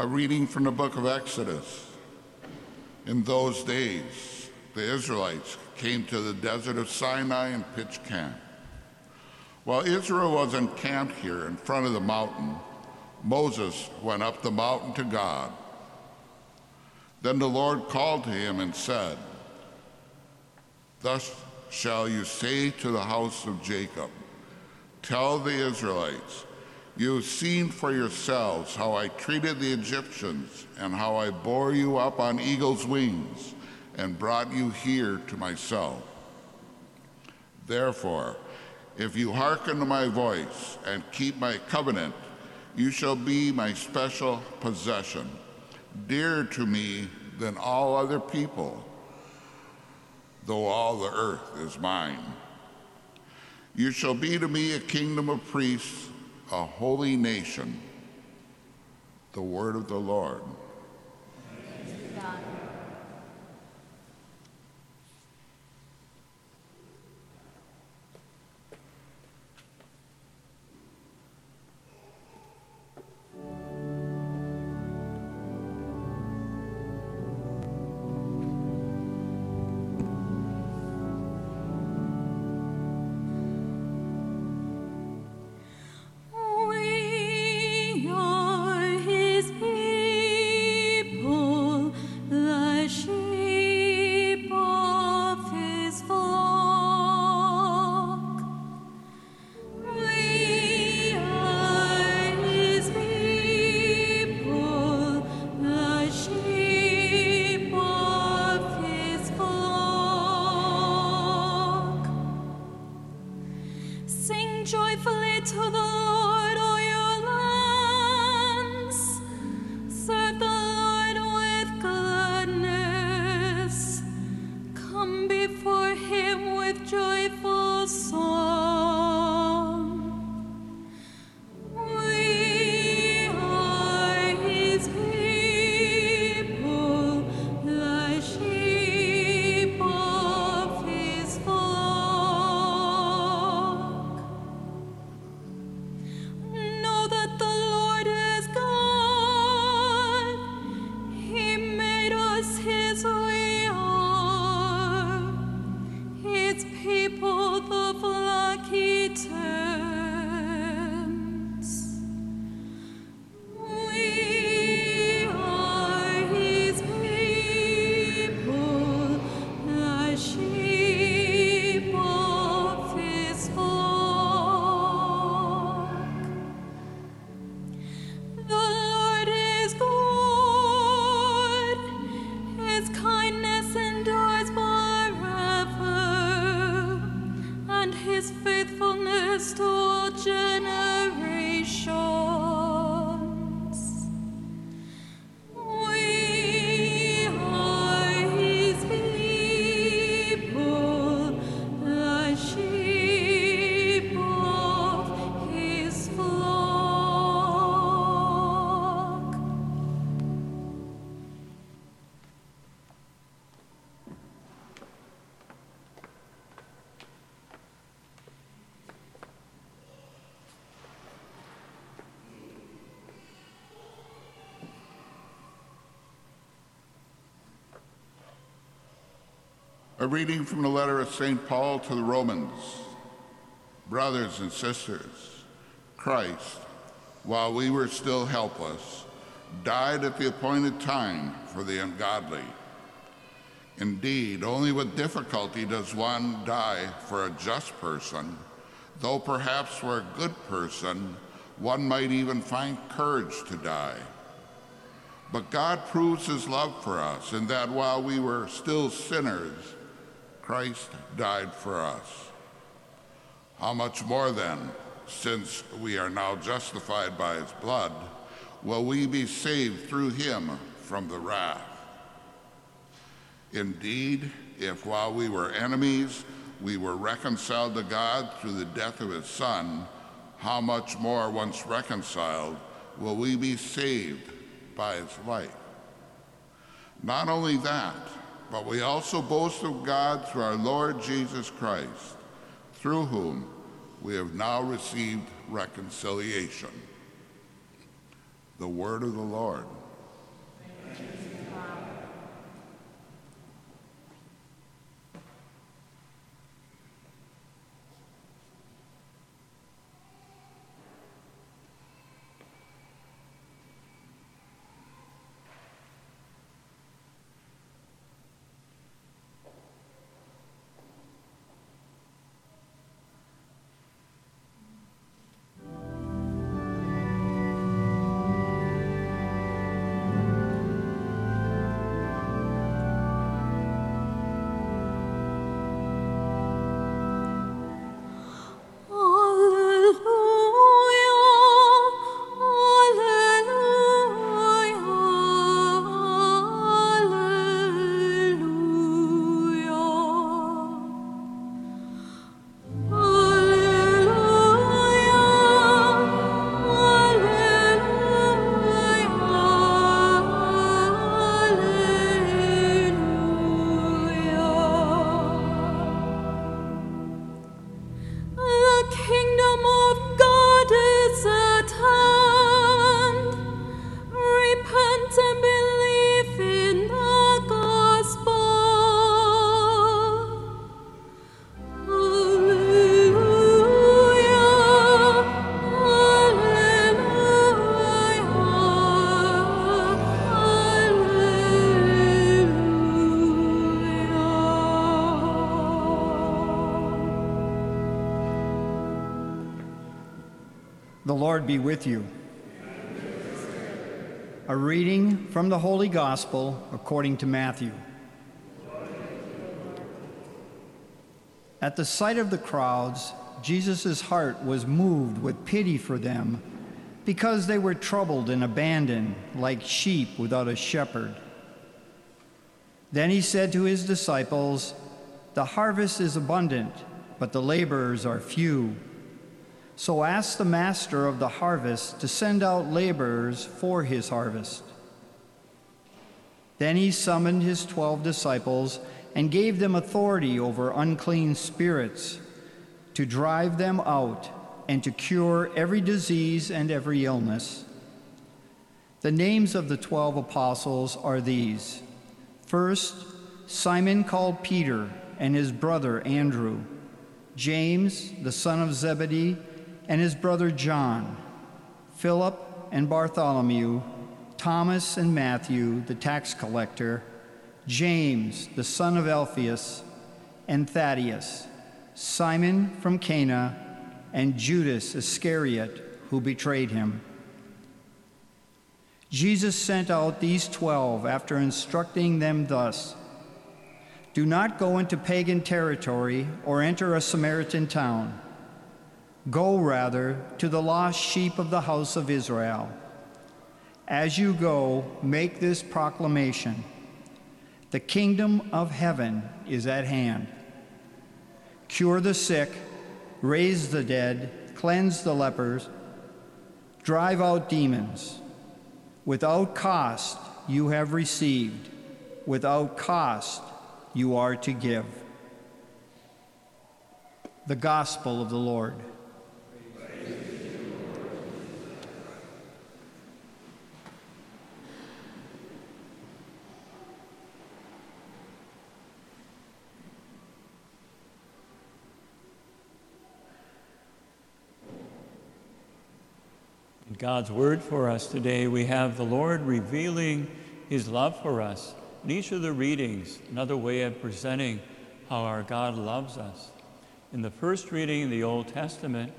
[0.00, 1.90] A reading from the book of Exodus.
[3.06, 8.36] In those days, the Israelites came to the desert of Sinai and pitched camp.
[9.64, 12.54] While Israel was encamped here in front of the mountain,
[13.24, 15.52] Moses went up the mountain to God.
[17.22, 19.18] Then the Lord called to him and said,
[21.00, 21.34] Thus
[21.70, 24.10] shall you say to the house of Jacob,
[25.02, 26.44] Tell the Israelites,
[26.98, 31.96] you have seen for yourselves how I treated the Egyptians and how I bore you
[31.96, 33.54] up on eagle's wings
[33.96, 36.02] and brought you here to myself.
[37.68, 38.36] Therefore,
[38.96, 42.14] if you hearken to my voice and keep my covenant,
[42.74, 45.30] you shall be my special possession,
[46.08, 47.06] dearer to me
[47.38, 48.84] than all other people,
[50.46, 52.24] though all the earth is mine.
[53.76, 56.08] You shall be to me a kingdom of priests,
[56.50, 57.80] a holy nation.
[59.32, 60.42] The word of the Lord.
[230.00, 231.44] A reading from the letter of St.
[231.48, 232.52] Paul to the Romans.
[233.90, 235.42] Brothers and sisters,
[235.96, 236.58] Christ,
[237.24, 239.04] while we were still helpless,
[239.64, 242.44] died at the appointed time for the ungodly.
[243.78, 248.38] Indeed, only with difficulty does one die for a just person,
[249.00, 251.16] though perhaps for a good person,
[251.56, 253.98] one might even find courage to die.
[255.32, 259.74] But God proves his love for us in that while we were still sinners,
[260.48, 262.30] Christ died for us.
[263.60, 264.70] How much more then,
[265.06, 267.92] since we are now justified by his blood,
[268.62, 271.60] will we be saved through him from the wrath?
[273.52, 276.24] Indeed, if while we were enemies,
[276.62, 279.86] we were reconciled to God through the death of his Son,
[280.38, 282.56] how much more, once reconciled,
[282.96, 284.32] will we be saved
[284.74, 285.54] by his life?
[287.02, 287.96] Not only that,
[288.50, 292.16] but we also boast of God through our Lord Jesus Christ,
[292.74, 293.48] through whom
[294.00, 296.70] we have now received reconciliation.
[298.58, 299.64] The word of the Lord.
[401.18, 402.06] Lord be with you.
[404.46, 407.72] A reading from the Holy Gospel according to Matthew.
[411.60, 413.12] At the sight of the crowds,
[413.42, 416.40] Jesus' heart was moved with pity for them
[417.04, 421.16] because they were troubled and abandoned like sheep without a shepherd.
[422.92, 424.72] Then he said to his disciples,
[425.34, 426.72] The harvest is abundant,
[427.18, 428.76] but the laborers are few.
[429.78, 434.64] So ask the master of the harvest to send out laborers for his harvest.
[436.58, 438.80] Then he summoned his twelve disciples
[439.14, 442.18] and gave them authority over unclean spirits
[442.94, 444.28] to drive them out
[444.68, 447.64] and to cure every disease and every illness.
[449.02, 451.82] The names of the twelve apostles are these
[452.46, 452.96] First,
[453.46, 454.90] Simon called Peter
[455.20, 456.64] and his brother Andrew,
[457.36, 459.36] James, the son of Zebedee
[459.88, 461.16] and his brother John,
[461.96, 462.38] Philip
[462.70, 463.82] and Bartholomew,
[464.36, 467.02] Thomas and Matthew, the tax collector,
[467.66, 469.82] James, the son of Alphaeus,
[470.46, 471.46] and Thaddeus,
[471.94, 473.56] Simon from Cana,
[474.12, 477.00] and Judas Iscariot, who betrayed him.
[479.10, 482.94] Jesus sent out these twelve after instructing them thus
[484.12, 488.20] Do not go into pagan territory or enter a Samaritan town
[489.30, 492.70] Go rather to the lost sheep of the house of Israel.
[493.86, 496.64] As you go, make this proclamation
[497.70, 500.28] The kingdom of heaven is at hand.
[501.68, 502.50] Cure the sick,
[503.20, 505.68] raise the dead, cleanse the lepers,
[506.82, 508.20] drive out demons.
[509.04, 510.16] Without cost
[510.48, 511.68] you have received,
[512.24, 513.42] without cost
[513.92, 514.86] you are to give.
[517.46, 518.74] The Gospel of the Lord.
[536.98, 540.28] God's word for us today, we have the Lord revealing
[540.68, 541.72] his love for us.
[542.02, 544.58] In each of the readings, another way of presenting
[545.08, 546.50] how our God loves us.
[547.12, 549.12] In the first reading in the Old Testament,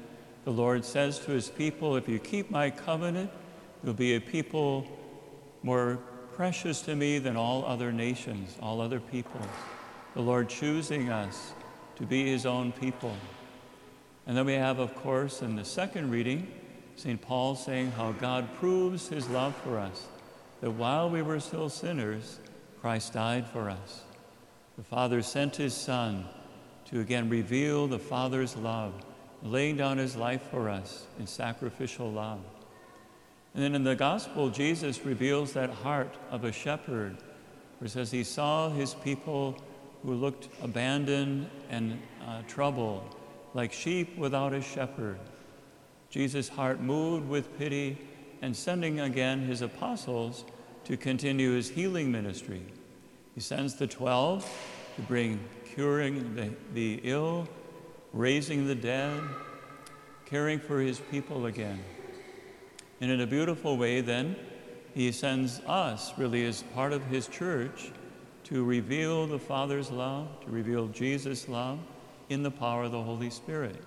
[0.44, 3.32] the Lord says to his people, If you keep my covenant,
[3.82, 4.86] you'll be a people
[5.64, 6.00] more
[6.34, 9.48] precious to me than all other nations, all other peoples.
[10.16, 11.54] The Lord choosing us
[11.96, 13.16] to be his own people.
[14.28, 16.52] And then we have, of course, in the second reading,
[17.00, 17.22] St.
[17.22, 20.08] Paul saying how God proves his love for us,
[20.60, 22.40] that while we were still sinners,
[22.82, 24.04] Christ died for us.
[24.78, 26.26] The Father sent his Son
[26.88, 28.94] to again reveal the Father's love,
[29.42, 32.42] laying down his life for us in sacrificial love.
[33.54, 37.16] And then in the gospel, Jesus reveals that heart of a shepherd,
[37.78, 39.58] where says he saw his people
[40.04, 43.16] who looked abandoned and uh, troubled,
[43.54, 45.18] like sheep without a shepherd.
[46.10, 47.98] Jesus' heart moved with pity
[48.42, 50.46] and sending again his apostles
[50.86, 52.64] to continue his healing ministry.
[53.36, 54.46] He sends the 12
[54.96, 55.40] to bring
[55.74, 57.48] curing the, the ill,
[58.12, 59.22] raising the dead,
[60.26, 61.80] caring for his people again.
[63.02, 64.36] And in a beautiful way, then,
[64.94, 67.92] he sends us, really, as part of his church,
[68.46, 71.80] to reveal the Father's love, to reveal Jesus' love
[72.30, 73.84] in the power of the Holy Spirit.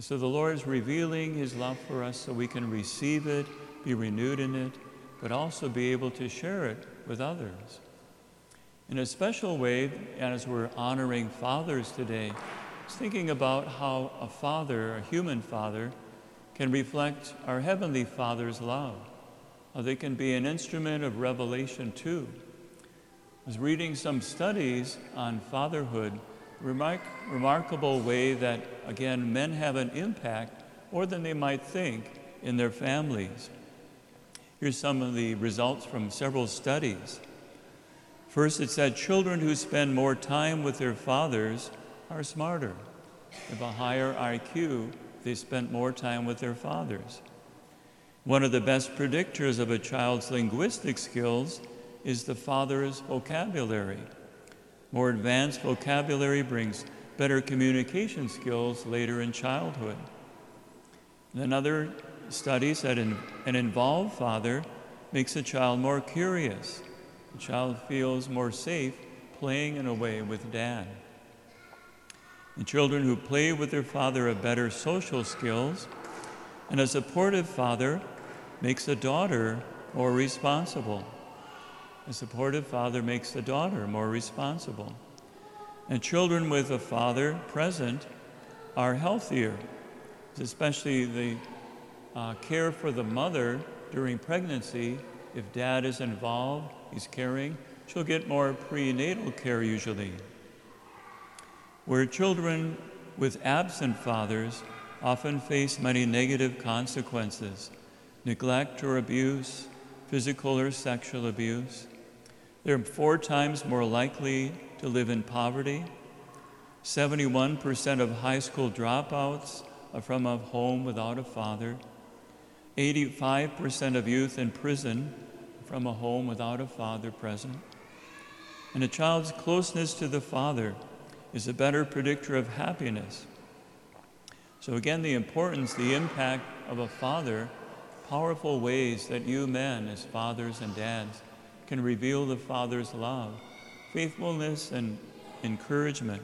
[0.00, 3.46] So the Lord is revealing his love for us so we can receive it,
[3.84, 4.72] be renewed in it,
[5.22, 7.80] but also be able to share it with others.
[8.90, 14.28] In a special way, as we're honoring fathers today, I was thinking about how a
[14.28, 15.92] father, a human father,
[16.54, 18.96] can reflect our Heavenly Father's love,
[19.74, 22.28] how they can be an instrument of revelation too.
[22.82, 26.18] I was reading some studies on fatherhood
[26.64, 32.04] remark, remarkable way that, again, men have an impact more than they might think
[32.42, 33.50] in their families.
[34.60, 37.20] Here's some of the results from several studies.
[38.28, 41.70] First, it said children who spend more time with their fathers
[42.10, 42.74] are smarter.
[43.30, 44.90] They have a higher IQ,
[45.22, 47.20] they spent more time with their fathers.
[48.24, 51.60] One of the best predictors of a child's linguistic skills
[52.04, 53.98] is the father's vocabulary.
[54.94, 56.84] More advanced vocabulary brings
[57.16, 59.96] better communication skills later in childhood.
[61.34, 61.92] Another
[62.28, 64.62] study said an, an involved father
[65.10, 66.80] makes a child more curious.
[67.32, 68.94] The child feels more safe
[69.40, 70.86] playing in a way with dad.
[72.56, 75.88] The children who play with their father have better social skills.
[76.70, 78.00] And a supportive father
[78.60, 79.60] makes a daughter
[79.92, 81.04] more responsible.
[82.06, 84.94] A supportive father makes the daughter more responsible.
[85.88, 88.06] And children with a father present
[88.76, 89.54] are healthier,
[90.38, 91.36] especially the
[92.14, 94.98] uh, care for the mother during pregnancy.
[95.34, 97.56] If dad is involved, he's caring,
[97.86, 100.12] she'll get more prenatal care usually.
[101.86, 102.76] Where children
[103.16, 104.62] with absent fathers
[105.02, 107.70] often face many negative consequences
[108.26, 109.68] neglect or abuse,
[110.08, 111.86] physical or sexual abuse.
[112.64, 115.84] They're four times more likely to live in poverty.
[116.82, 121.76] 71% of high school dropouts are from a home without a father.
[122.78, 125.14] 85% of youth in prison
[125.66, 127.56] from a home without a father present.
[128.72, 130.74] And a child's closeness to the father
[131.34, 133.26] is a better predictor of happiness.
[134.60, 137.50] So, again, the importance, the impact of a father,
[138.08, 141.20] powerful ways that you men, as fathers and dads,
[141.66, 143.32] can reveal the Father's love,
[143.92, 144.98] faithfulness, and
[145.42, 146.22] encouragement.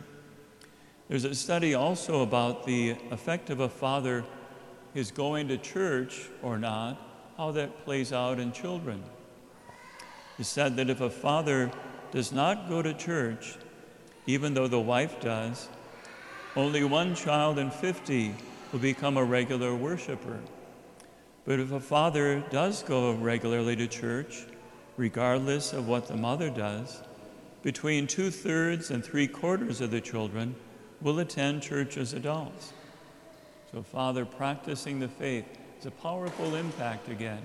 [1.08, 4.24] There's a study also about the effect of a father
[4.94, 7.00] his going to church or not,
[7.36, 9.02] how that plays out in children.
[10.38, 11.70] It's said that if a father
[12.10, 13.56] does not go to church,
[14.26, 15.68] even though the wife does,
[16.56, 18.34] only one child in 50
[18.72, 20.40] will become a regular worshiper.
[21.44, 24.44] But if a father does go regularly to church,
[25.00, 27.00] regardless of what the mother does,
[27.62, 30.54] between two thirds and three quarters of the children
[31.00, 32.74] will attend church as adults.
[33.72, 35.46] So, Father, practicing the faith
[35.78, 37.40] is a powerful impact again,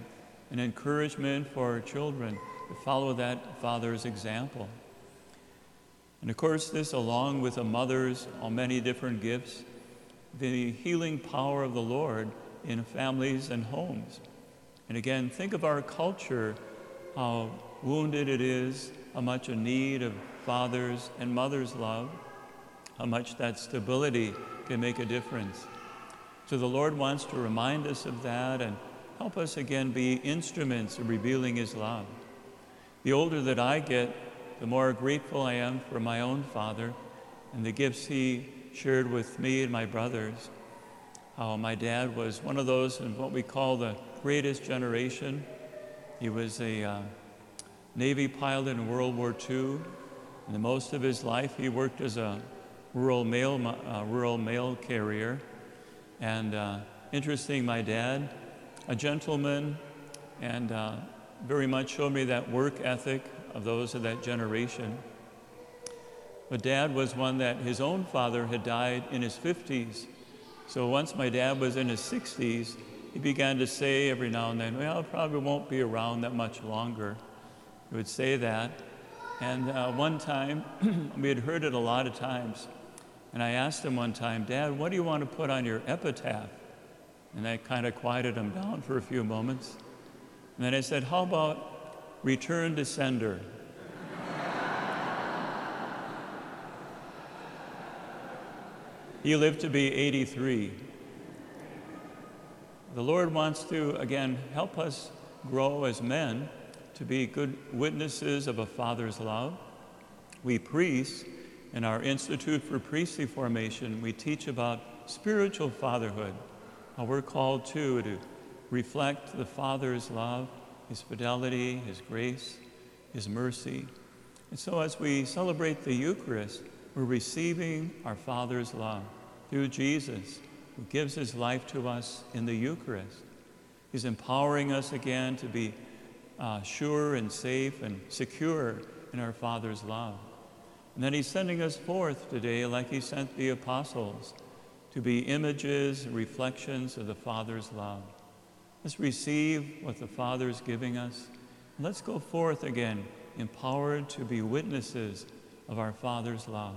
[0.52, 4.68] an encouragement for our children to follow that Father's example.
[6.20, 9.64] And of course, this, along with a mother's many different gifts,
[10.40, 12.28] the healing power of the Lord
[12.66, 14.20] in families and homes.
[14.90, 16.56] And again, think of our culture,
[17.16, 20.14] how wounded it is, how much a need of
[20.46, 22.10] fathers and mothers' love,
[22.98, 24.34] how much that stability
[24.68, 25.66] can make a difference.
[26.48, 28.78] So the Lord wants to remind us of that and
[29.18, 32.06] help us again be instruments of revealing His love.
[33.04, 34.16] The older that I get,
[34.60, 36.94] the more grateful I am for my own father
[37.54, 40.50] and the gifts he shared with me and my brothers.
[41.38, 45.46] How my dad was one of those in what we call the greatest generation.
[46.20, 47.02] He was a uh,
[47.94, 49.80] Navy pilot in World War II.
[50.48, 52.42] And most of his life, he worked as a
[52.94, 55.42] rural mail, uh, rural mail carrier.
[56.22, 56.80] And uh,
[57.12, 58.34] interesting, my dad,
[58.88, 59.78] a gentleman,
[60.42, 60.96] and uh,
[61.46, 64.98] very much showed me that work ethic of those of that generation.
[66.50, 70.06] But dad was one that his own father had died in his 50s.
[70.68, 72.78] So once my dad was in his 60s,
[73.16, 76.36] he began to say every now and then, Well, I probably won't be around that
[76.36, 77.16] much longer.
[77.90, 78.82] He would say that.
[79.40, 80.66] And uh, one time,
[81.18, 82.68] we had heard it a lot of times.
[83.32, 85.82] And I asked him one time, Dad, what do you want to put on your
[85.88, 86.50] epitaph?
[87.38, 89.78] And that kind of quieted him down for a few moments.
[90.58, 93.40] And then I said, How about return to sender.
[99.24, 100.74] he lived to be 83.
[102.96, 105.12] The Lord wants to, again, help us
[105.50, 106.50] grow as men
[106.96, 109.58] to be good witnesses of a father's love.
[110.44, 111.26] We priests,
[111.74, 116.34] in our Institute for Priestly Formation, we teach about spiritual fatherhood,
[116.96, 118.18] how we're called too to
[118.72, 120.48] reflect the Father's love
[120.90, 122.58] his fidelity, His grace,
[123.14, 123.88] His mercy.
[124.52, 126.62] And so, as we celebrate the Eucharist,
[126.94, 129.04] we're receiving our Father's love
[129.50, 130.40] through Jesus,
[130.76, 133.20] who gives His life to us in the Eucharist.
[133.92, 135.74] He's empowering us again to be
[136.40, 138.82] uh, sure and safe and secure
[139.14, 140.20] in our Father's love.
[140.96, 144.34] And then He's sending us forth today, like He sent the apostles,
[144.94, 148.04] to be images reflections of the Father's love.
[148.84, 151.28] Let's receive what the Father is giving us.
[151.80, 153.06] Let's go forth again,
[153.38, 155.26] empowered to be witnesses
[155.68, 156.76] of our Father's love.